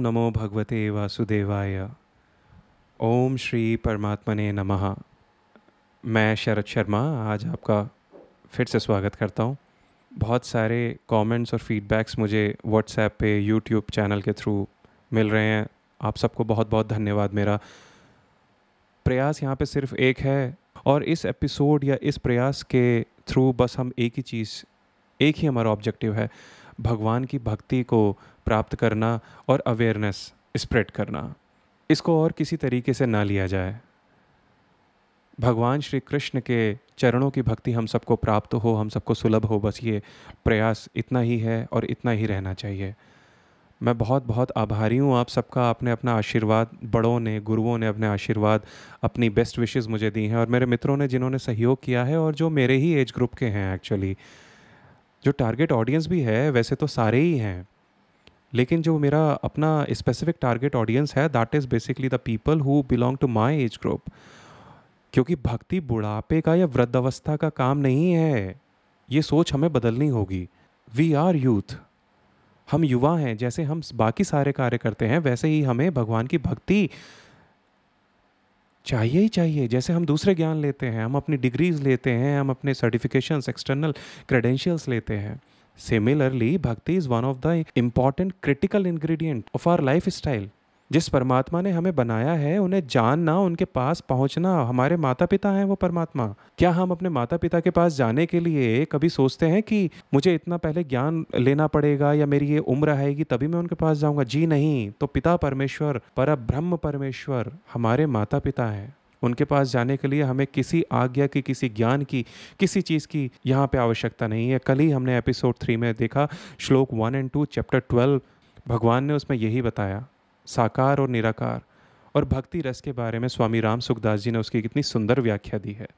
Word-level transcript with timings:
नमो 0.00 0.30
भगवते 0.30 0.90
वासुदेवाय। 0.90 1.88
ओम 3.00 3.36
श्री 3.36 3.76
परमात्मने 3.76 4.52
नमः। 4.52 4.96
मैं 6.06 6.34
शरद 6.34 6.64
शर्मा, 6.64 7.32
आज 7.32 7.46
आपका 7.46 7.90
फिर 8.50 8.66
से 8.66 8.80
स्वागत 8.80 9.14
करता 9.14 9.42
हूँ। 9.42 9.56
बहुत 10.12 10.44
सारे 10.44 10.96
कमेंट्स 11.08 11.54
और 11.54 11.60
फीडबैक्स 11.60 12.18
मुझे 12.18 12.56
व्हाट्सएप 12.66 13.16
पे 13.18 13.38
यूट्यूब 13.40 13.84
चैनल 13.92 14.22
के 14.22 14.32
थ्रू 14.32 14.68
मिल 15.12 15.30
रहे 15.30 15.44
हैं। 15.44 15.66
आप 16.02 16.16
सबको 16.16 16.44
बहुत 16.44 16.70
बहुत 16.70 16.88
धन्यवाद 16.88 17.32
मेरा। 17.32 17.58
प्रयास 19.04 19.42
यहाँ 19.42 19.56
पे 19.56 19.66
सिर्फ़ 19.66 19.94
एक 19.94 20.20
है 20.20 20.56
और 20.86 21.04
इस 21.04 21.24
एपिसोड 21.24 21.84
या 21.84 21.96
इस 22.02 22.18
प्रयास 22.18 22.62
के 22.62 23.02
थ्रू 23.02 23.52
बस 23.52 23.78
हम 23.78 23.92
एक 23.98 24.12
ही 24.16 24.22
चीज़, 24.22 24.64
एक 25.20 25.36
ही 25.36 25.46
हमारा 25.46 25.70
ऑब्जेक्टिव 25.70 26.14
है। 26.14 26.30
भगवान 26.80 27.24
की 27.24 27.38
भक्ति 27.38 27.82
को 27.82 28.16
प्राप्त 28.50 28.74
करना 28.76 29.18
और 29.48 29.62
अवेयरनेस 29.66 30.32
स्प्रेड 30.56 30.90
करना। 30.90 31.22
इसको 31.90 32.22
और 32.22 32.32
किसी 32.32 32.56
तरीके 32.56 32.94
से 32.94 33.06
ना 33.06 33.22
लिया 33.22 33.46
जाए। 33.46 33.78
भगवान 35.40 35.80
श्री 35.80 36.00
कृष्ण 36.00 36.40
के 36.40 36.58
चरणों 36.98 37.30
की 37.30 37.42
भक्ति 37.42 37.72
हम 37.72 37.86
सबको 37.86 38.16
प्राप्त 38.16 38.54
हो, 38.54 38.74
हम 38.74 38.88
सबको 38.88 39.14
सुलभ 39.14 39.44
हो, 39.44 39.58
बस 39.60 39.80
ये 39.84 40.02
प्रयास 40.44 40.88
इतना 40.96 41.20
ही 41.20 41.38
है 41.38 41.66
और 41.72 41.84
इतना 41.84 42.10
ही 42.10 42.26
रहना 42.26 42.52
चाहिए। 42.54 42.94
मैं 43.80 43.96
बहुत 43.98 44.26
बहुत 44.26 44.52
आभारी 44.56 44.96
हूँ 44.96 45.16
आप 45.16 45.28
सबका, 45.28 45.62
आपने 45.64 45.90
अपना 45.90 46.14
आशीर्वाद, 46.14 46.76
बड़ों 46.84 47.18
ने, 47.20 47.40
गुरुओं 47.40 47.78
ने 47.78 47.86
अपने 47.86 48.06
आशीर्वाद, 48.06 48.66
अपनी 49.02 49.30
बेस्ट 49.30 49.58
विशेज़ 49.58 49.88
मुझे 49.88 50.10
दी 50.10 50.26
हैं 50.26 50.36
और 50.36 50.46
मेरे 50.46 50.66
मित्रों 50.66 50.96
ने 50.96 51.08
जिन्होंने 51.08 51.38
सहयोग 51.38 51.82
किया 51.82 52.04
है 52.04 52.18
और 52.18 52.34
जो 52.34 52.50
मेरे 52.50 52.76
ही 52.76 52.92
एज 52.94 53.12
ग्रुप 53.14 53.34
के 53.34 53.46
हैं 53.46 53.74
एक्चुअली 53.74 54.16
जो 55.24 55.32
टारगेट 55.32 55.72
ऑडियंस 55.72 56.06
भी 56.06 56.20
है, 56.20 56.50
वैसे 56.50 56.74
तो 56.74 56.86
सारे 56.86 57.20
ही 57.20 57.36
हैं। 57.38 57.58
लेकिन 58.54 58.82
जो 58.82 58.98
मेरा 58.98 59.30
अपना 59.32 59.86
स्पेसिफिक 59.90 60.36
टारगेट 60.40 60.76
ऑडियंस 60.76 61.14
है 61.14 61.28
that 61.28 61.54
is 61.54 61.68
basically 61.68 62.08
the 62.08 62.14
people 62.14 62.60
who 62.60 62.82
belong 62.82 63.18
to 63.18 63.26
my 63.26 63.64
age 63.64 63.78
group 63.82 64.02
क्योंकि 65.12 65.34
भक्ति 65.36 65.80
बुढ़ापे 65.80 66.40
का 66.40 66.54
या 66.54 66.66
वृद्धावस्था 66.66 67.36
का 67.36 67.48
काम 67.48 67.78
नहीं 67.78 68.12
है, 68.12 68.60
ये 69.10 69.22
सोच 69.22 69.52
हमें 69.54 69.72
बदलनी 69.72 70.08
होगी। 70.08 70.48
वी 70.94 71.12
आर 71.12 71.36
यूथ 71.36 71.76
हम 72.70 72.84
युवा 72.84 73.16
हैं, 73.18 73.36
जैसे 73.36 73.62
हम 73.62 73.82
बाकी 73.94 74.24
सारे 74.24 74.52
कार्य 74.52 74.78
करते 74.78 75.06
हैं, 75.06 75.18
वैसे 75.18 75.48
ही 75.48 75.62
हमें 75.62 75.94
भगवान 75.94 76.26
की 76.26 76.38
भक्ति 76.38 76.88
चाहिए 78.86 79.20
ही 79.20 79.28
चाहिए। 79.28 79.68
जैसे 79.68 79.92
हम 79.92 80.06
दूसरे 80.06 80.34
ज्ञान 80.34 80.56
लेते 80.56 80.86
हैं, 80.86 81.04
हम 81.04 81.16
अपनी 81.16 81.36
डिग्रीज 81.36 81.82
लेते 81.82 82.10
हैं, 82.10 82.40
हम 82.40 82.50
अपने 82.50 82.74
सर्टिफिकेशंस 82.74 83.48
एक्सटर्नल 83.48 83.94
क्रेडेंशियल्स 84.28 84.88
लेते 84.88 85.16
हैं। 85.16 85.40
Bhakti 86.58 86.94
is 86.94 87.08
one 87.08 87.24
of 87.24 87.36
the 87.46 87.64
important 87.76 88.32
critical 88.42 88.86
ingredient 88.86 89.44
of 89.54 89.68
our 89.68 89.80
lifestyle 90.08 90.50
जिस 90.92 91.08
परमात्मा 91.08 91.60
ने 91.60 91.70
हमें 91.70 91.96
बनाया 91.96 92.32
है, 92.32 92.58
उन्हें 92.58 92.86
जानना, 92.86 93.38
उनके 93.38 93.64
पास 93.64 94.00
पहुँचना, 94.00 94.62
हमारे 94.62 94.96
माता 94.96 95.26
पिता 95.26 95.50
हैं 95.50 95.64
वो 95.64 95.74
परमात्मा। 95.74 96.34
क्या 96.58 96.70
हम 96.70 96.90
अपने 96.90 97.08
माता 97.08 97.36
पिता 97.36 97.60
के 97.60 97.70
पास 97.70 97.92
जाने 97.92 98.26
के 98.26 98.40
लिए 98.40 98.84
कभी 98.84 99.08
सोचते 99.08 99.46
हैं 99.46 99.62
कि 99.62 99.90
मुझे 100.14 100.34
इतना 100.34 100.56
पहले 100.56 100.84
ज्ञान 100.84 101.26
लेना 101.38 101.66
पड़ेगा 101.66 102.12
या 102.12 102.26
मेरी 102.26 102.46
ये 102.46 102.58
उम्र 102.58 102.90
आएगी, 102.90 103.24
तभी 103.24 103.46
मैं 103.46 103.58
उनके 103.58 103.74
पास 103.74 103.98
जाऊँगा? 103.98 104.22
जी 104.22 104.46
नहीं। 104.46 104.90
तो 104.90 105.06
पिता 105.06 105.36
परमेश्वर 105.36 106.00
पर 106.16 106.34
ब्रह्म 106.34 106.76
परमेश्वर 106.76 107.52
हमारे 107.74 108.06
माता 108.06 108.38
पिता 108.38 108.66
हैं। 108.66 108.96
उनके 109.22 109.44
पास 109.44 109.68
जाने 109.68 109.96
के 109.96 110.08
लिए 110.08 110.22
हमें 110.22 110.46
किसी 110.46 110.84
आज्ञा 110.92 111.26
की, 111.26 111.42
किसी 111.42 111.68
ज्ञान 111.68 112.02
की, 112.02 112.26
किसी 112.60 112.80
चीज़ 112.80 113.06
की 113.08 113.30
यहाँ 113.46 113.66
पे 113.66 113.78
आवश्यकता 113.78 114.26
नहीं 114.26 114.50
है। 114.50 114.58
कल 114.58 114.78
ही 114.78 114.90
हमने 114.90 115.18
एपिसोड 115.18 115.54
थ्री 115.60 115.76
में 115.76 115.94
देखा, 115.94 116.28
श्लोक 116.58 116.88
one 116.94 117.14
and 117.14 117.30
two, 117.30 117.44
chapter 117.44 117.78
twelve, 117.78 118.20
भगवान 118.68 119.04
ने 119.04 119.12
उसमें 119.12 119.38
यही 119.38 119.62
बताया, 119.62 120.06
साकार 120.46 121.00
और 121.00 121.08
निराकार। 121.08 121.60
और 122.14 122.24
भक्ति 122.24 122.60
रस 122.60 122.80
के 122.80 122.92
बारे 122.92 123.18
में 123.18 123.28
स्वामी 123.28 123.60
राम 123.60 123.80
सुखदास 123.80 124.20
जी 124.20 124.30
ने 124.30 124.38
उसकी 124.38 124.62
कितनी 124.62 124.82
सुंदर 124.82 125.20
व्याख्या 125.20 125.58
दी 125.58 125.72
है। 125.72 125.88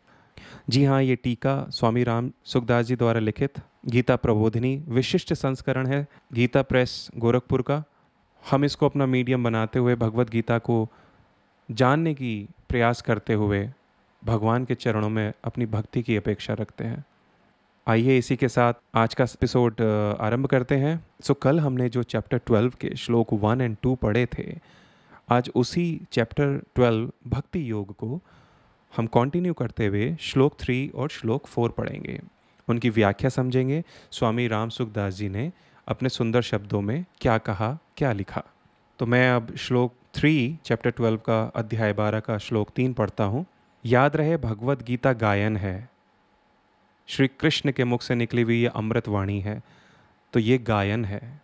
जी 0.70 0.84
हाँ 0.84 1.02
ये 1.02 1.16
टीका 1.16 1.66
स्वामी 1.70 2.04
राम 2.04 2.30
सुखदास 2.44 2.86
जी 2.86 2.96
द्वारा 2.96 3.20
लिखित, 3.20 3.52
गीता 3.86 4.16
प्रबोधिनी, 4.16 4.84
विशिष्ट 4.88 5.34
संस्करण 5.34 5.86
है, 5.86 6.06
गीता 6.32 6.62
प्रेस, 6.62 7.10
गोरखपुर 7.16 7.62
का। 7.62 7.84
हम 8.50 8.64
इसको 8.64 8.86
अपना 8.86 9.06
मीडियम 9.06 9.44
बनाते 9.44 9.78
हुए 9.78 9.94
भगवत 9.94 10.30
गीता 10.30 10.58
को 10.58 10.88
जानने 11.70 12.14
की 12.14 12.48
प्रयास 12.72 13.00
करते 13.02 13.34
हुए 13.34 13.58
भगवान 14.22 14.64
के 14.64 14.74
चरणों 14.74 15.08
में 15.08 15.32
अपनी 15.44 15.66
भक्ति 15.66 16.02
की 16.02 16.16
अपेक्षा 16.16 16.54
रखते 16.54 16.84
हैं। 16.84 17.04
आइए 17.86 18.16
इसी 18.18 18.36
के 18.36 18.48
साथ 18.48 18.74
आज 18.94 19.14
का 19.14 19.24
एपिसोड 19.24 19.80
आरंभ 20.20 20.46
करते 20.46 20.76
हैं। 20.76 20.94
सो 21.20 21.34
कल 21.34 21.60
हमने 21.60 21.88
जो 21.88 22.02
चैप्टर 22.02 22.38
ट्वेल्व 22.38 22.72
के 22.80 22.94
श्लोक 22.96 23.32
वन 23.32 23.60
एंड 23.60 23.76
टू 23.82 23.94
पढ़े 23.94 24.26
थे, 24.26 24.58
आज 25.30 25.50
उसी 25.54 25.84
चैप्टर 26.12 26.58
ट्वेल्व 26.74 27.12
भक्ति 27.26 27.70
योग 27.70 27.94
को 27.96 28.20
हम 28.92 29.06
कंटिन्यू 29.06 29.54
करते 29.54 29.86
हुए 29.86 30.16
श्लोक 30.20 30.58
थ्री 30.60 30.88
और 30.94 31.08
श्लोक 31.10 31.46
फोर 31.46 31.70
पढ़ेंगे। 31.70 32.20
उनकी 32.68 32.90
व्याख्या 32.90 33.30
समझेंगे। 33.30 33.84
स्वामी 34.10 34.48
राम 34.48 34.68
सुखदास 34.68 35.14
जी 35.14 35.28
ने 35.28 35.50
अपने 35.88 36.08
सुंदर 36.08 36.42
शब्दों 36.42 36.80
में 36.80 37.04
क्या 37.20 37.38
कहा, 37.38 37.76
क्या 37.96 38.12
लिखा। 38.12 38.42
तो 38.98 39.06
मैं 39.06 39.30
अब 39.30 39.56
श्लोक 39.56 39.94
थ्री 40.14 40.58
चैप्टर 40.64 40.90
ट्वेल्व 40.90 41.18
का 41.18 41.42
अध्याय 41.56 41.92
बारह 41.92 42.20
का 42.20 42.36
श्लोक 42.38 42.70
तीन 42.70 42.92
पढ़ता 42.92 43.24
हूँ। 43.24 43.44
याद 43.84 44.16
रहे 44.16 44.36
भगवत 44.36 44.82
गीता 44.82 45.12
गायन 45.12 45.56
है। 45.56 45.88
श्री 47.08 47.28
कृष्ण 47.30 47.72
के 47.72 47.84
मुख 47.84 48.02
से 48.02 48.14
निकली 48.14 48.42
हुई 48.42 48.60
ये 48.60 48.70
अमृत 48.76 49.08
वाणी 49.08 49.40
है 49.40 49.60
तो 50.34 50.40
ये 50.40 50.58
गायन 50.58 51.04
है। 51.04 51.40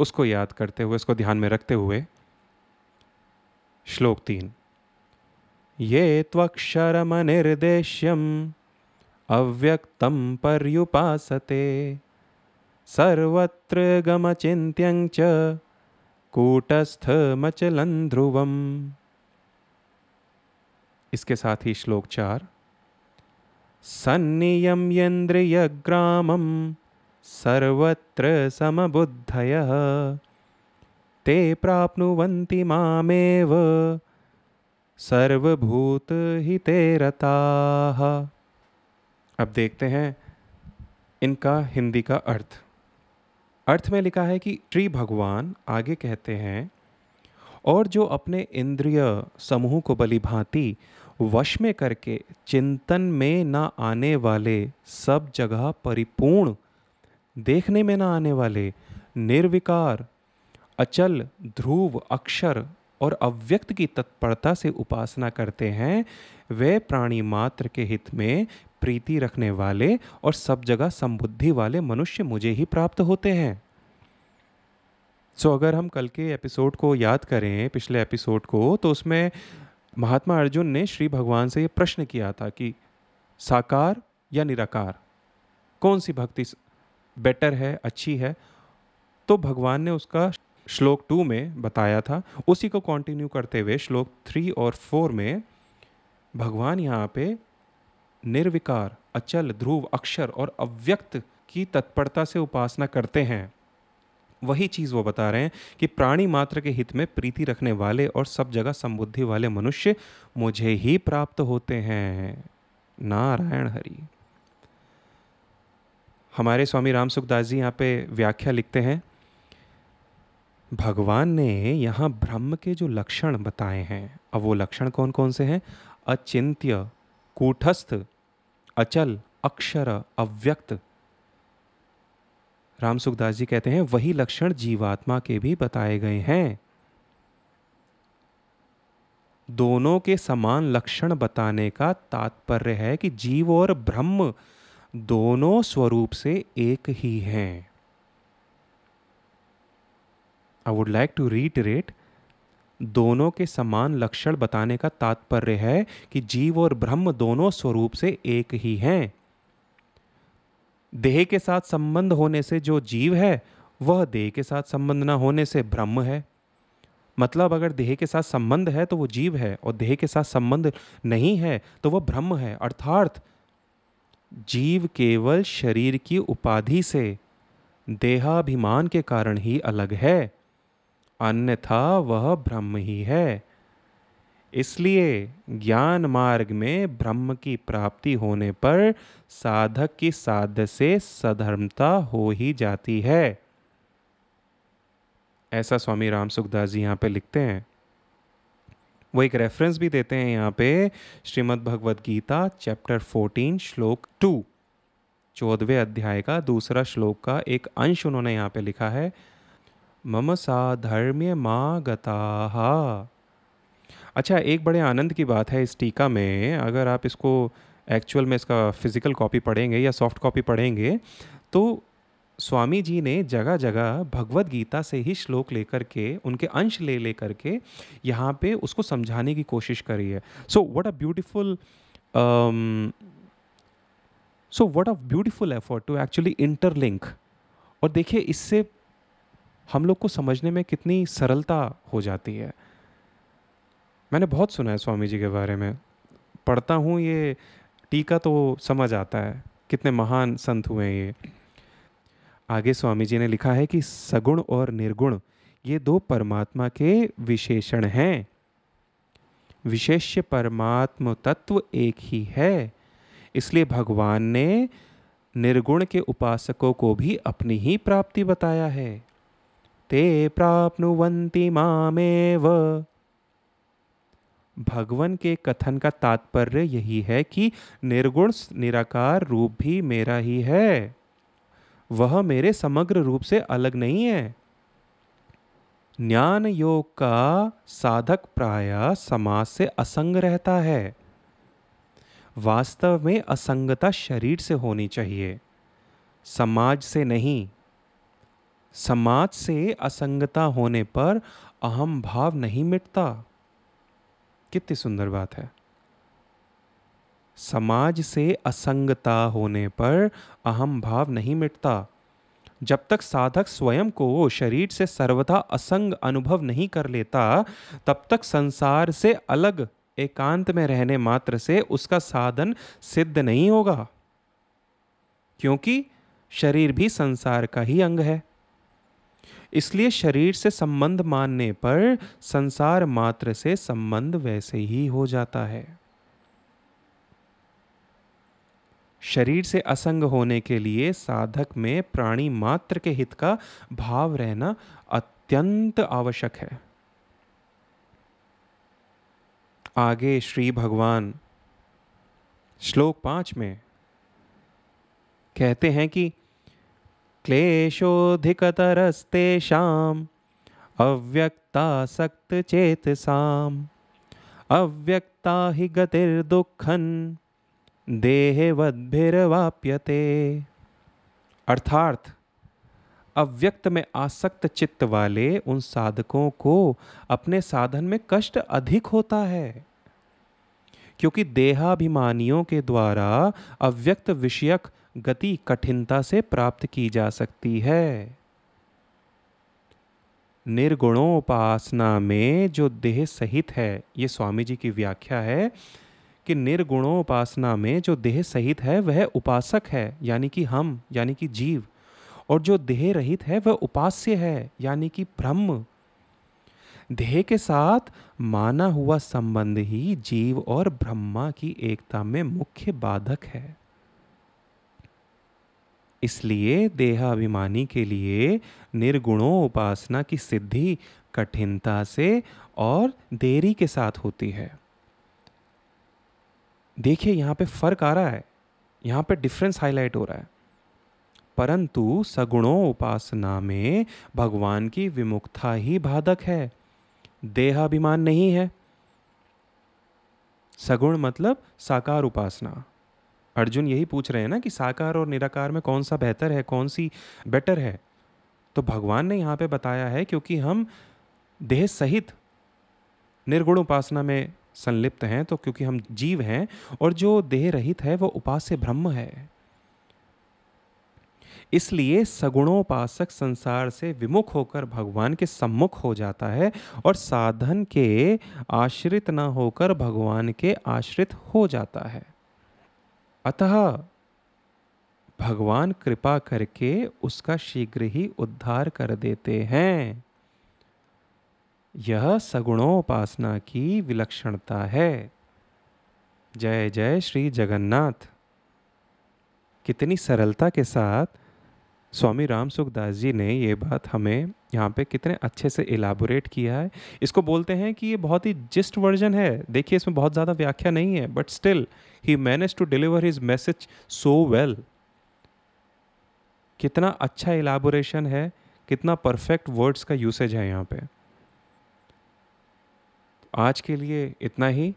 उसको 0.00 0.24
याद 0.24 0.52
करते 0.52 0.82
हुए, 0.82 0.96
उसको 0.96 1.14
ध्यान 1.14 1.38
में 1.38 1.48
रखते 1.48 1.74
हुए, 1.74 2.04
श्लोक 3.86 4.20
तीन। 4.26 4.52
ये 5.78 6.24
निर्देश्यम 7.24 8.52
अव्यक्तम 9.28 10.36
पर्युपासते। 10.36 11.64
सर्वत्र 12.88 14.02
गमचिन्त्यं 14.06 15.08
च 15.08 15.58
कूटस्थमचलं 16.32 18.08
ध्रुवम 18.08 18.52
इसके 21.12 21.36
साथ 21.36 21.56
ही 21.64 21.74
श्लोक 21.74 22.06
चार 22.06 22.46
सन्नियम्येन्द्रियग्रामं 23.84 26.74
सर्वत्र 27.24 28.48
समबुद्धयः। 28.48 29.70
ते 31.26 31.54
प्राप्नुवन्ति 31.54 32.64
मामेव 32.64 33.50
सर्वभूतहिते 34.98 36.98
रताः 36.98 38.28
अब 39.38 39.48
देखते 39.54 39.86
हैं 39.88 40.16
इनका 41.22 41.60
हिंदी 41.74 42.02
का 42.02 42.16
अर्थ। 42.32 42.60
अर्थ 43.68 43.90
में 43.90 44.02
लिखा 44.02 44.22
है 44.22 44.38
कि 44.38 44.58
श्री 44.72 44.88
भगवान 44.88 45.54
आगे 45.68 45.94
कहते 45.94 46.34
हैं, 46.36 46.70
और 47.64 47.86
जो 47.86 48.04
अपने 48.04 48.46
इंद्रिय 48.52 49.22
समूह 49.38 49.80
को 49.80 49.94
बली 49.94 50.18
भांति 50.18 50.76
वश 51.20 51.60
में 51.60 51.74
करके 51.74 52.20
चिंतन 52.46 53.00
में 53.00 53.44
ना 53.44 53.70
आने 53.78 54.16
वाले 54.16 54.70
सब 54.86 55.30
जगह 55.34 55.74
परिपूर्ण, 55.84 56.54
देखने 57.38 57.82
में 57.82 57.96
ना 57.96 58.16
आने 58.16 58.32
वाले, 58.32 58.72
निर्विकार, 59.16 60.06
अचल, 60.78 61.28
ध्रुव, 61.46 62.02
अक्षर 62.10 62.64
और 63.00 63.18
अव्यक्त 63.22 63.72
की 63.72 63.86
तत्परता 63.86 64.54
से 64.54 64.68
उपासना 64.68 65.30
करते 65.30 65.68
हैं, 65.68 66.04
वे 66.50 66.78
प्राणी 66.78 67.22
मात्र 67.22 67.68
के 67.68 67.84
हित 67.84 68.14
में 68.14 68.46
प्रीति 68.80 69.18
रखने 69.18 69.50
वाले 69.50 69.98
और 70.24 70.32
सब 70.32 70.64
जगह 70.64 70.88
संबुद्धि 70.88 71.50
वाले 71.50 71.80
मनुष्य 71.80 72.22
मुझे 72.22 72.50
ही 72.50 72.64
प्राप्त 72.64 73.00
होते 73.00 73.32
हैं। 73.32 73.62
सो 75.38 75.48
so, 75.48 75.54
अगर 75.54 75.74
हम 75.74 75.88
कल 75.88 76.08
के 76.08 76.32
एपिसोड 76.32 76.76
को 76.76 76.94
याद 76.94 77.24
करें 77.24 77.70
पिछले 77.70 78.02
एपिसोड 78.02 78.46
को 78.46 78.76
तो 78.76 78.90
उसमें 78.90 79.30
महात्मा 79.98 80.38
अर्जुन 80.38 80.66
ने 80.66 80.86
श्री 80.86 81.08
भगवान 81.08 81.48
से 81.48 81.60
ये 81.60 81.66
प्रश्न 81.66 82.04
किया 82.04 82.32
था 82.32 82.48
कि 82.48 82.74
साकार 83.38 84.02
या 84.32 84.44
निराकार? 84.44 84.98
कौन 85.80 86.00
सी 86.00 86.12
भक्ति 86.12 86.44
बेटर 87.18 87.54
है 87.54 87.80
अच्छी 87.84 88.16
है? 88.16 88.36
तो 89.28 89.38
भगवान 89.38 89.82
ने 89.82 89.90
उसका 89.90 90.32
श्लोक 90.68 91.06
टू 91.08 91.24
में 91.24 91.62
बताया 91.62 92.00
था। 92.00 92.22
उसी 92.48 92.68
को 92.68 92.80
कंटिन्यू 92.80 93.28
करते 93.28 93.60
हुए 93.60 93.78
श्लोक 93.78 94.12
थ्री 94.26 94.50
और 94.50 94.72
फोर 94.72 95.12
में 95.12 95.42
भगवान 96.36 96.80
यहाँ 96.80 97.12
पे 97.14 97.38
निर्विकार 98.26 98.96
अचल 99.14 99.52
ध्रुव 99.52 99.88
अक्षर 99.94 100.28
और 100.28 100.56
अव्यक्त 100.60 101.22
की 101.48 101.64
तत्परता 101.64 102.24
से 102.24 102.38
उपासना 102.38 102.86
करते 102.86 103.22
हैं। 103.22 103.52
वही 104.42 104.66
चीज़ 104.66 104.94
वो 104.94 105.02
बता 105.02 105.30
रहे 105.30 105.42
हैं 105.42 105.50
कि 105.80 105.86
प्राणी 105.86 106.26
मात्र 106.26 106.60
के 106.60 106.70
हित 106.70 106.94
में 106.96 107.06
प्रीति 107.06 107.44
रखने 107.44 107.72
वाले 107.72 108.06
और 108.06 108.26
सब 108.26 108.50
जगह 108.50 108.72
संबुद्धि 108.72 109.22
वाले 109.22 109.48
मनुष्य 109.48 109.94
मुझे 110.36 110.70
ही 110.70 110.98
प्राप्त 110.98 111.40
होते 111.40 111.74
हैं। 111.74 112.44
नारायण 112.98 113.68
हरि। 113.68 113.96
हमारे 116.36 116.66
स्वामी 116.66 116.92
राम 116.92 117.08
सुखदास 117.08 117.46
जी 117.46 117.58
यहाँ 117.58 117.74
पे 117.78 118.06
व्याख्या 118.10 118.52
लिखते 118.52 118.80
हैं, 118.80 119.02
भगवान 120.74 121.28
ने 121.28 121.72
यहाँ 121.72 122.10
ब्रह्म 122.10 122.56
के 122.56 122.74
जो 122.74 122.88
लक्षण 122.88 123.36
बताए 123.36 123.82
हैं, 123.82 124.18
अब 124.34 124.40
वो 124.40 124.54
लक्षण 124.54 124.90
कौन 124.90 125.10
कौन 125.10 125.30
से 125.30 125.44
हैं? 125.44 125.60
अचिंत्य, 126.06 126.88
कूटस्थ, 127.36 127.94
अचल, 128.76 129.20
अक्षर, 129.44 130.02
अव्यक्त 130.18 130.78
राम 132.82 132.98
सुखदास 132.98 133.34
जी 133.34 133.46
कहते 133.46 133.70
हैं, 133.70 133.80
वही 133.80 134.12
लक्षण 134.12 134.52
जीवात्मा 134.52 135.18
के 135.18 135.38
भी 135.38 135.54
बताए 135.54 135.98
गए 135.98 136.18
हैं। 136.18 136.58
दोनों 139.50 140.00
के 140.00 140.16
समान 140.16 140.72
लक्षण 140.72 141.14
बताने 141.14 141.70
का 141.70 141.92
तात्पर्य 141.92 142.72
है 142.72 142.96
कि 142.96 143.10
जीव 143.10 143.52
और 143.52 143.74
ब्रह्म 143.74 144.34
दोनों 144.96 145.62
स्वरूप 145.62 146.10
से 146.10 146.44
एक 146.58 146.80
ही 146.88 147.18
हैं। 147.20 147.70
I 150.66 150.74
would 150.74 150.88
like 150.88 151.12
to 151.16 151.28
reiterate 151.28 151.92
दोनों 152.82 153.30
के 153.30 153.46
समान 153.46 153.94
लक्षण 153.94 154.36
बताने 154.36 154.76
का 154.76 154.88
तात्पर्य 154.88 155.54
है 155.54 155.86
कि 156.12 156.20
जीव 156.20 156.58
और 156.58 156.74
ब्रह्म 156.74 157.12
दोनों 157.12 157.50
स्वरूप 157.50 157.92
से 157.92 158.18
एक 158.26 158.54
ही 158.54 158.76
हैं। 158.76 159.12
देह 160.92 161.22
के 161.24 161.38
साथ 161.38 161.60
संबंध 161.60 162.12
होने 162.12 162.42
से 162.42 162.60
जो 162.60 162.80
जीव 162.82 163.14
है, 163.14 163.42
वह 163.80 164.04
देह 164.04 164.30
के 164.30 164.42
साथ 164.42 164.62
संबंध 164.62 165.04
ना 165.04 165.12
होने 165.14 165.44
से 165.44 165.62
ब्रह्म 165.64 166.02
है। 166.02 166.24
मतलब 167.18 167.52
अगर 167.54 167.72
देह 167.72 167.94
के 167.94 168.06
साथ 168.06 168.22
संबंध 168.22 168.68
है 168.68 168.84
तो 168.86 168.96
वो 168.96 169.06
जीव 169.06 169.36
है 169.36 169.56
और 169.64 169.72
देह 169.72 169.94
के 169.94 170.06
साथ 170.06 170.24
संबंध 170.24 170.72
नहीं 171.06 171.36
है 171.36 171.60
तो 171.82 171.90
वह 171.90 172.00
ब्रह्म 172.00 172.36
है। 172.36 172.54
अर्थात 172.56 173.22
जीव 174.48 174.88
केवल 174.96 175.42
शरीर 175.42 175.96
की 175.96 176.18
उपाधि 176.18 176.82
से 176.82 177.16
देहाभिमान 177.88 178.86
के 178.86 179.02
कारण 179.02 179.38
ही 179.38 179.58
अलग 179.60 179.92
है, 179.94 180.32
अन्यथा 181.20 181.98
वह 181.98 182.34
ब्रह्म 182.36 182.76
ही 182.76 183.02
है। 183.02 183.42
इसलिए 184.54 185.32
ज्ञान 185.50 186.06
मार्ग 186.06 186.50
में 186.50 186.96
ब्रह्म 186.98 187.34
की 187.34 187.56
प्राप्ति 187.56 188.12
होने 188.14 188.52
पर 188.52 188.94
साधक 189.28 189.90
की 189.98 190.12
साध्य 190.12 190.66
से 190.66 190.98
सधर्मता 190.98 191.88
हो 191.88 192.30
ही 192.30 192.52
जाती 192.54 193.00
है। 193.00 193.38
ऐसा 195.52 195.78
स्वामी 195.78 196.10
राम 196.10 196.28
सुखदास 196.28 196.68
जी 196.68 196.82
यहाँ 196.82 196.96
पे 196.96 197.08
लिखते 197.08 197.40
हैं। 197.40 197.66
वो 199.14 199.22
एक 199.22 199.34
रेफरेंस 199.34 199.78
भी 199.78 199.88
देते 199.88 200.16
हैं 200.16 200.26
यहाँ 200.26 200.50
पे 200.50 200.90
श्रीमद् 201.24 201.64
भगवद 201.64 202.00
गीता 202.06 202.48
चैप्टर 202.48 202.98
14 202.98 203.58
श्लोक 203.58 204.06
टू 204.20 204.44
चौदहवें 205.36 205.78
अध्याय 205.78 206.22
का 206.22 206.40
दूसरा 206.40 206.82
श्लोक 206.82 207.20
का 207.24 207.40
एक 207.48 207.66
अंश 207.78 208.06
उन्होंने 208.06 208.34
यहाँ 208.34 208.48
पे 208.48 208.60
लिखा 208.60 208.88
है। 208.88 209.12
मम 210.06 210.34
साधर्म्य 210.34 211.34
माँ 211.34 211.82
गता 211.82 212.18
अच्छा 214.18 214.38
एक 214.52 214.64
बड़े 214.64 214.80
आनंद 214.80 215.12
की 215.12 215.24
बात 215.24 215.50
है 215.50 215.62
इस 215.62 215.76
टीका 215.78 216.08
में, 216.08 216.56
अगर 216.56 216.88
आप 216.88 217.06
इसको 217.06 217.30
एक्चुअल 217.88 218.26
में 218.26 218.34
इसका 218.36 218.70
फ़िज़िकल 218.72 219.12
कॉपी 219.14 219.38
पढ़ेंगे 219.40 219.78
या 219.78 219.90
सॉफ्ट 219.92 220.18
कॉपी 220.18 220.40
पढ़ेंगे 220.42 220.98
तो 221.52 221.60
स्वामी 222.38 222.80
जी 222.82 223.00
ने 223.00 223.22
जगह 223.24 223.56
जगह 223.56 224.02
भगवत 224.12 224.48
गीता 224.48 224.82
से 224.82 224.96
ही 224.98 225.14
श्लोक 225.14 225.52
लेकर 225.52 225.82
के, 225.84 226.16
उनके 226.16 226.46
अंश 226.48 226.80
ले 226.80 226.98
लेकर 226.98 227.32
के 227.34 227.58
यहाँ 228.04 228.32
पे 228.40 228.52
उसको 228.54 228.82
समझाने 228.82 229.34
की 229.34 229.42
कोशिश 229.44 229.80
करी 229.80 230.10
है। 230.10 230.22
So 230.48 230.62
what 230.64 230.86
a 230.86 230.90
beautiful 230.98 231.56
so 234.52 234.66
what 234.66 234.88
a 234.88 234.92
beautiful 234.92 235.52
effort 235.52 235.84
to 235.86 235.96
actually 235.98 236.36
interlink 236.40 237.04
और 237.82 237.90
देखिए, 237.90 238.20
इससे 238.20 238.64
हम 239.68 239.84
लोग 239.84 239.98
को 239.98 240.08
समझने 240.10 240.50
में 240.50 240.64
कितनी 240.64 241.04
सरलता 241.08 241.60
हो 241.92 242.00
जाती 242.02 242.36
है। 242.36 242.52
मैंने 244.12 244.26
बहुत 244.26 244.52
सुना 244.52 244.70
है 244.70 244.78
स्वामी 244.78 245.06
जी 245.08 245.18
के 245.18 245.28
बारे 245.28 245.56
में। 245.56 245.76
पढ़ता 246.46 246.74
हूँ 246.74 247.00
ये, 247.00 247.36
टीका 247.90 248.18
तो 248.18 248.56
समझ 248.60 248.94
आता 248.94 249.18
है, 249.18 249.42
कितने 249.70 249.90
महान 249.90 250.36
संत 250.36 250.68
हुए 250.68 250.88
ये। 250.88 251.14
आगे 252.48 252.74
स्वामी 252.74 253.06
जी 253.06 253.18
ने 253.18 253.26
लिखा 253.26 253.52
है 253.52 253.66
कि 253.66 253.82
सगुण 253.82 254.42
और 254.48 254.70
निर्गुण, 254.70 255.18
ये 255.64 255.78
दो 255.78 255.98
परमात्मा 255.98 256.68
के 256.68 257.10
विशेषण 257.20 257.84
हैं। 257.84 258.26
विशेष्य 259.64 260.20
परमात्म 260.22 261.14
तत्व 261.24 261.62
एक 261.74 261.96
ही 261.98 262.24
है, 262.24 262.72
इसलिए 263.34 263.64
भगवान 263.64 264.22
ने 264.22 264.68
निर्गुण 265.36 265.84
के 265.84 266.00
उपासकों 266.00 266.72
को 266.72 266.94
भी 266.94 267.16
अपनी 267.16 267.58
ही 267.58 267.76
प्राप्ति 267.76 268.24
बताया 268.24 268.66
है। 268.66 268.98
ते 269.90 270.28
प्राप्नुवन्ति 270.28 271.50
मामेव। 271.50 272.48
भगवान 274.58 275.16
के 275.16 275.38
कथन 275.46 275.78
का 275.78 275.90
तात्पर्य 275.90 276.62
यही 276.62 277.02
है 277.02 277.24
कि 277.24 277.52
निर्गुण 277.84 278.32
निराकार 278.52 279.26
रूप 279.26 279.56
भी 279.60 279.82
मेरा 279.82 280.16
ही 280.16 280.42
है। 280.42 280.96
वह 281.92 282.22
मेरे 282.22 282.52
समग्र 282.52 282.98
रूप 282.98 283.22
से 283.22 283.40
अलग 283.40 283.74
नहीं 283.74 284.04
है। 284.04 284.34
ज्ञान 286.00 286.46
योग 286.46 286.86
का 286.86 287.50
साधक 287.66 288.20
प्राय 288.36 288.94
समाज 288.94 289.46
से 289.46 289.66
असंग 289.66 290.16
रहता 290.16 290.56
है। 290.56 290.96
वास्तव 292.38 293.04
में 293.04 293.22
असंगता 293.28 293.90
शरीर 293.90 294.38
से 294.38 294.54
होनी 294.54 294.88
चाहिए। 294.88 295.40
समाज 296.24 296.82
से 296.82 297.04
नहीं। 297.04 297.48
समाज 298.72 299.28
से 299.28 299.72
असंगता 299.72 300.42
होने 300.42 300.84
पर 300.84 301.20
अहम 301.62 302.02
भाव 302.02 302.34
नहीं 302.34 302.64
मिटता। 302.64 303.24
कितनी 304.52 304.74
सुंदर 304.74 305.08
बात 305.08 305.34
है। 305.34 305.52
समाज 307.36 308.00
से 308.00 308.38
असंगता 308.46 309.24
होने 309.24 309.68
पर 309.68 310.10
अहम 310.46 310.80
भाव 310.80 311.10
नहीं 311.10 311.34
मिटता। 311.34 311.86
जब 312.62 312.78
तक 312.90 313.02
साधक 313.02 313.48
स्वयं 313.48 313.90
को 313.90 314.28
शरीर 314.28 314.68
से 314.68 314.86
सर्वथा 314.86 315.36
असंग 315.36 315.94
अनुभव 316.02 316.42
नहीं 316.42 316.68
कर 316.68 316.86
लेता, 316.86 317.44
तब 317.86 318.04
तक 318.10 318.24
संसार 318.24 318.90
से 318.90 319.14
अलग 319.14 319.68
एकांत 319.98 320.50
में 320.50 320.66
रहने 320.66 320.98
मात्र 320.98 321.38
से 321.38 321.60
उसका 321.60 321.98
साधन 321.98 322.56
सिद्ध 322.82 323.18
नहीं 323.18 323.50
होगा। 323.50 323.88
क्योंकि 325.40 325.86
शरीर 326.30 326.72
भी 326.72 326.88
संसार 326.88 327.46
का 327.46 327.60
ही 327.60 327.80
अंग 327.80 328.00
है। 328.00 328.27
इसलिए 329.52 329.90
शरीर 329.90 330.34
से 330.34 330.50
संबंध 330.50 331.00
मानने 331.00 331.52
पर 331.52 331.98
संसार 332.20 332.84
मात्र 332.84 333.32
से 333.32 333.56
संबंध 333.56 334.16
वैसे 334.16 334.58
ही 334.58 334.86
हो 334.86 335.06
जाता 335.06 335.46
है। 335.46 335.78
शरीर 339.00 339.44
से 339.44 339.60
असंग 339.60 340.02
होने 340.02 340.40
के 340.40 340.58
लिए 340.58 340.92
साधक 340.92 341.46
में 341.56 341.82
प्राणी 341.82 342.28
मात्र 342.28 342.78
के 342.78 342.90
हित 342.90 343.12
का 343.12 343.38
भाव 343.72 344.16
रहना 344.16 344.54
अत्यंत 344.90 345.80
आवश्यक 345.80 346.36
है। 346.36 346.60
आगे 349.76 350.20
श्री 350.20 350.52
भगवान, 350.52 351.14
श्लोक 352.60 353.00
पाँच 353.00 353.34
में 353.34 353.60
कहते 355.36 355.70
हैं 355.70 355.88
कि 355.88 356.12
क्लेशोऽधिकतरस्तेषाम्, 357.28 360.06
अव्यक्तासक्तचेतसाम् 360.80 363.64
अव्यक्ता 364.50 365.50
हि 365.50 365.68
गतिर्दुःखन 365.68 367.16
देहवद्भिर्वाप्यते। 367.90 370.42
अर्थात, 371.48 372.02
अव्यक्त 373.16 373.68
में 373.68 373.84
आसक्त 373.96 374.46
चित्त 374.46 374.82
वाले 374.82 375.38
उन 375.38 375.60
साधकों 375.60 376.30
को 376.30 376.76
अपने 377.10 377.40
साधन 377.40 377.84
में 377.84 378.00
कष्ट 378.10 378.36
अधिक 378.36 378.86
होता 378.86 379.16
है, 379.16 379.66
क्योंकि 380.98 381.24
देहाभिमानियों 381.24 382.44
के 382.44 382.62
द्वारा 382.62 383.32
अव्यक्त 383.60 384.10
विषयक 384.10 384.68
गति 384.96 385.38
कठिनता 385.48 386.02
से 386.02 386.20
प्राप्त 386.20 386.66
की 386.66 386.90
जा 386.90 387.10
सकती 387.10 387.60
है। 387.60 388.18
निर्गुणोपासना 390.48 391.98
में 391.98 392.48
जो 392.48 392.68
देह 392.68 393.04
सहित 393.04 393.52
है, 393.52 393.82
ये 393.98 394.08
स्वामी 394.08 394.44
जी 394.44 394.56
की 394.56 394.70
व्याख्या 394.70 395.20
है 395.20 395.50
कि 396.26 396.34
निर्गुणोपासना 396.34 397.56
में 397.56 397.82
जो 397.82 397.96
देह 397.96 398.22
सहित 398.22 398.62
है, 398.62 398.80
वह 398.80 399.04
उपासक 399.04 399.62
है, 399.68 399.96
यानी 400.02 400.28
कि 400.28 400.44
हम, 400.44 400.82
यानी 400.92 401.14
कि 401.14 401.28
जीव। 401.28 401.66
और 402.28 402.42
जो 402.42 402.58
देह 402.58 402.92
रहित 402.92 403.26
है, 403.26 403.38
वह 403.38 403.52
उपास्य 403.52 404.14
है, 404.14 404.50
यानी 404.60 404.88
कि 404.88 405.04
ब्रह्म। 405.04 405.64
देह 406.92 407.22
के 407.22 407.38
साथ 407.38 407.80
माना 408.20 408.64
हुआ 408.64 408.98
संबंध 408.98 409.58
ही 409.58 409.96
जीव 409.96 410.38
और 410.38 410.68
ब्रह्मा 410.68 411.30
की 411.30 411.56
एकता 411.60 412.02
में 412.02 412.22
मुख्य 412.22 412.72
बाधक 412.72 413.24
है। 413.24 413.56
इसलिए 416.02 416.68
देहाभिमानी 416.68 417.66
के 417.66 417.84
लिए 417.84 418.40
निर्गुणों 418.74 419.44
उपासना 419.44 420.02
की 420.02 420.16
सिद्धि 420.16 420.78
कठिनता 421.14 421.84
से 421.84 422.22
और 422.56 422.92
देरी 423.14 423.54
के 423.54 423.66
साथ 423.66 423.92
होती 423.92 424.30
है। 424.30 424.58
देखिए, 426.80 427.12
यहाँ 427.12 427.34
पे 427.34 427.44
फ़र्क 427.44 427.84
आ 427.84 427.92
रहा 427.92 428.08
है। 428.08 428.24
यहाँ 428.86 429.02
पे 429.02 429.16
डिफरेंस 429.16 429.60
हाईलाइट 429.60 429.96
हो 429.96 430.04
रहा 430.04 430.18
है। 430.18 430.30
परंतु 431.36 432.04
सगुणों 432.06 432.70
उपासना 432.70 433.40
में 433.40 433.86
भगवान 434.16 434.68
की 434.68 434.88
विमुक्ता 434.88 435.52
ही 435.52 435.78
बाधक 435.78 436.18
है। 436.22 436.52
देहाभिमान 437.24 438.00
नहीं 438.00 438.32
है। 438.32 438.50
सगुण 440.58 440.96
मतलब 440.96 441.42
साकार 441.58 442.02
उपासना। 442.02 442.64
अर्जुन 443.36 443.68
यही 443.68 443.84
पूछ 443.84 444.10
रहे 444.10 444.22
हैं 444.22 444.28
ना 444.28 444.38
कि 444.38 444.50
साकार 444.50 444.96
और 444.96 445.06
निराकार 445.06 445.50
में 445.50 445.60
कौन 445.62 445.82
सा 445.82 445.96
बेहतर 445.96 446.32
है, 446.32 446.42
कौन 446.42 446.68
सी 446.68 446.90
बेटर 447.28 447.58
है? 447.58 447.78
तो 448.56 448.62
भगवान 448.62 449.06
ने 449.06 449.16
यहाँ 449.16 449.36
पे 449.36 449.46
बताया 449.46 449.86
है 449.88 450.04
क्योंकि 450.04 450.36
हम 450.36 450.66
देह 451.40 451.66
सहित 451.66 452.12
निर्गुण 453.26 453.58
उपासना 453.58 454.02
में 454.02 454.32
संलिप्त 454.54 455.04
हैं 455.04 455.24
तो 455.24 455.36
क्योंकि 455.36 455.64
हम 455.64 455.80
जीव 455.92 456.20
हैं 456.20 456.46
और 456.80 456.92
जो 456.92 457.20
देह 457.22 457.50
रहित 457.50 457.82
है, 457.82 457.96
वो 457.96 458.06
उपास्य 458.06 458.56
ब्रह्म 458.56 458.90
है। 458.90 459.28
इसलिए 461.52 462.04
सगुणोपासक 462.04 463.10
संसार 463.10 463.70
से 463.70 463.92
विमुख 463.92 464.34
होकर 464.34 464.64
भगवान 464.64 465.14
के 465.14 465.26
सम्मुख 465.26 465.82
हो 465.84 465.94
जाता 465.94 466.26
है 466.26 466.52
और 466.84 466.94
साधन 466.94 467.64
के 467.64 468.18
आश्रित 468.50 469.10
न 469.10 469.18
होकर 469.18 469.74
भगवान 469.74 470.32
के 470.32 470.54
आश्रित 470.66 471.14
हो 471.34 471.46
जाता 471.48 471.88
है। 471.88 472.02
अतः 473.28 473.84
भगवान 475.20 475.72
कृपा 475.72 476.18
करके 476.18 476.90
उसका 477.02 477.36
शीघ्र 477.36 477.82
ही 477.82 478.10
उद्धार 478.18 478.68
कर 478.68 478.94
देते 478.94 479.42
हैं। 479.42 480.04
यह 481.76 482.18
सगुणोपासना 482.18 483.38
की 483.38 483.80
विलक्षणता 483.80 484.64
है। 484.64 485.12
जय 486.36 486.70
जय 486.70 487.00
श्री 487.00 487.30
जगन्नाथ। 487.30 488.10
कितनी 489.64 489.96
सरलता 489.96 490.50
के 490.50 490.64
साथ 490.64 491.06
स्वामी 491.92 492.26
राम 492.26 492.48
सुखदास 492.48 492.94
जी 492.94 493.12
ने 493.12 493.32
ये 493.32 493.54
बात 493.56 493.86
हमें 493.88 494.32
यहाँ 494.54 494.70
पे 494.70 494.84
कितने 494.84 495.16
अच्छे 495.22 495.50
से 495.50 495.62
इलाबोरेट 495.64 496.26
किया 496.28 496.58
है। 496.58 496.70
इसको 497.02 497.22
बोलते 497.22 497.52
हैं 497.52 497.72
कि 497.74 497.86
ये 497.86 497.96
बहुत 497.98 498.26
ही 498.26 498.34
जिस्ट 498.52 498.78
वर्जन 498.78 499.14
है। 499.14 499.44
देखिए, 499.50 499.76
इसमें 499.76 499.94
बहुत 499.94 500.12
ज़्यादा 500.12 500.32
व्याख्या 500.32 500.70
नहीं 500.72 500.96
है 500.96 501.06
but 501.08 501.30
still 501.30 501.66
he 502.04 502.16
manage 502.18 502.54
to 502.56 502.64
deliver 502.64 503.04
his 503.04 503.18
message 503.20 503.68
so 503.90 504.24
well 504.26 504.56
कितना 506.60 506.88
अच्छा 507.00 507.32
इलाबोरेशन 507.34 508.06
है, 508.06 508.30
कितना 508.68 508.94
परफेक्ट 508.96 509.48
वर्ड्स 509.50 509.84
का 509.84 509.94
यूसेज 509.94 510.34
है 510.34 510.46
यहाँ 510.48 510.64
पे। 510.64 510.80
आज 513.34 513.60
के 513.60 513.76
लिए 513.76 514.12
इतना 514.22 514.46
ही। 514.48 514.74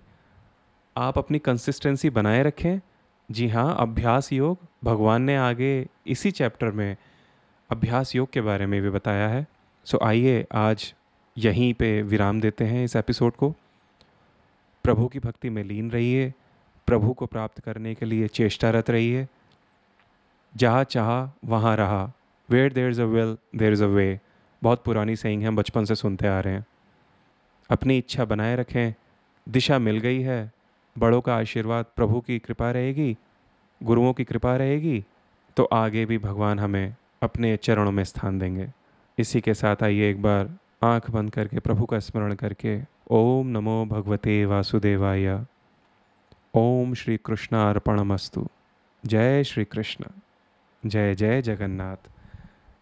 आप 0.96 1.18
अपनी 1.18 1.39
कंसिस्टेंसी 1.39 2.10
बनाए 2.12 2.44
रखें। 2.44 2.80
जी 3.31 3.47
हाँ 3.47 3.75
अभ्यास 3.79 4.33
योग 4.33 4.57
भगवान 4.83 5.21
ने 5.21 5.38
आगे 5.38 5.88
इसी 6.07 6.31
चैप्टर 6.31 6.71
में 6.71 6.97
अभ्यास 7.69 8.15
योग 8.15 8.29
के 8.29 8.41
बारे 8.41 8.65
में 8.65 8.81
भी 8.81 8.89
बताया 8.89 9.27
है। 9.27 9.47
सो 9.85 10.00
आइए 10.03 10.45
आज 10.53 10.93
यहीं 11.38 11.73
पे 11.73 12.01
विराम 12.01 12.41
देते 12.41 12.63
हैं 12.63 12.85
इस 12.85 12.95
एपिसोड 12.95 13.33
को। 13.33 13.55
प्रभु 14.83 15.07
की 15.07 15.19
भक्ति 15.19 15.50
में 15.50 15.63
लीन 15.63 15.91
रहिए, 15.91 16.33
प्रभु 16.88 17.13
को 17.13 17.25
प्राप्त 17.25 17.59
करने 17.59 17.95
के 17.95 18.05
लिए 18.05 18.27
चेष्टारत 18.27 18.89
रहिए। 18.89 19.27
जहाँ 20.57 20.83
चाह, 20.83 21.39
वहाँ 21.45 21.77
रहा। 21.77 22.11
Where 22.50 22.73
there 22.73 22.89
is 22.89 23.01
a 23.01 23.05
will 23.05 23.38
there 23.55 23.73
is 23.73 23.83
a 23.83 23.88
way 23.88 24.19
बहुत 24.63 24.83
पुरानी 24.83 25.15
सही 25.15 25.43
हम 25.43 25.55
बचपन 25.55 25.85
से 25.85 25.95
सुनते 25.95 26.27
आ 26.27 26.39
रहे 26.39 26.53
हैं। 26.53 26.65
अपनी 27.69 27.97
इच्छा 27.97 28.25
बनाए 28.25 28.55
रखें, 28.55 28.93
दिशा 29.50 29.79
मिल 29.79 29.97
गई 29.97 30.21
है 30.21 30.51
बड़ों 30.95 31.21
का 31.21 31.36
आशीर्वाद 31.36 31.86
प्रभु 31.95 32.19
की 32.21 32.39
कृपा 32.39 32.71
रहेगी, 32.71 33.17
गुरुओं 33.83 34.13
की 34.13 34.24
कृपा 34.24 34.55
रहेगी 34.55 35.03
तो 35.57 35.63
आगे 35.63 36.05
भी 36.05 36.17
भगवान 36.17 36.60
हमें 36.60 36.95
अपने 37.24 37.55
चरणों 37.57 37.91
में 37.91 38.03
स्थान 38.03 38.39
देंगे। 38.39 38.67
इसी 39.17 39.41
के 39.41 39.53
साथ 39.53 39.83
आइए 39.83 40.10
एक 40.10 40.21
बार 40.21 40.57
आँख 40.83 41.10
बंद 41.12 41.31
करके 41.31 41.60
प्रभु 41.60 41.86
का 41.86 42.00
स्मरण 42.00 42.33
करके 42.33 42.79
ओम 43.12 43.48
नमो 43.48 43.86
भगवते 43.86 44.45
वासुदेवाय। 44.45 45.45
ओम 46.53 46.93
श्री 46.93 47.17
कृष्ण 47.17 47.57
अर्पणमस्तु। 47.57 48.48
जय 49.05 49.43
श्री 49.43 49.65
कृष्ण। 49.65 50.05
जय 50.86 51.15
जय 51.15 51.41
जगन्नाथ। 51.41 52.10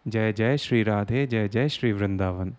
जय 0.08 0.34
जय 0.34 0.58
श्री 0.58 0.84
राधे, 0.84 1.28
जय 1.28 1.48
जय 1.48 1.70
श्री 1.70 1.92
वृंदावन। 1.92 2.56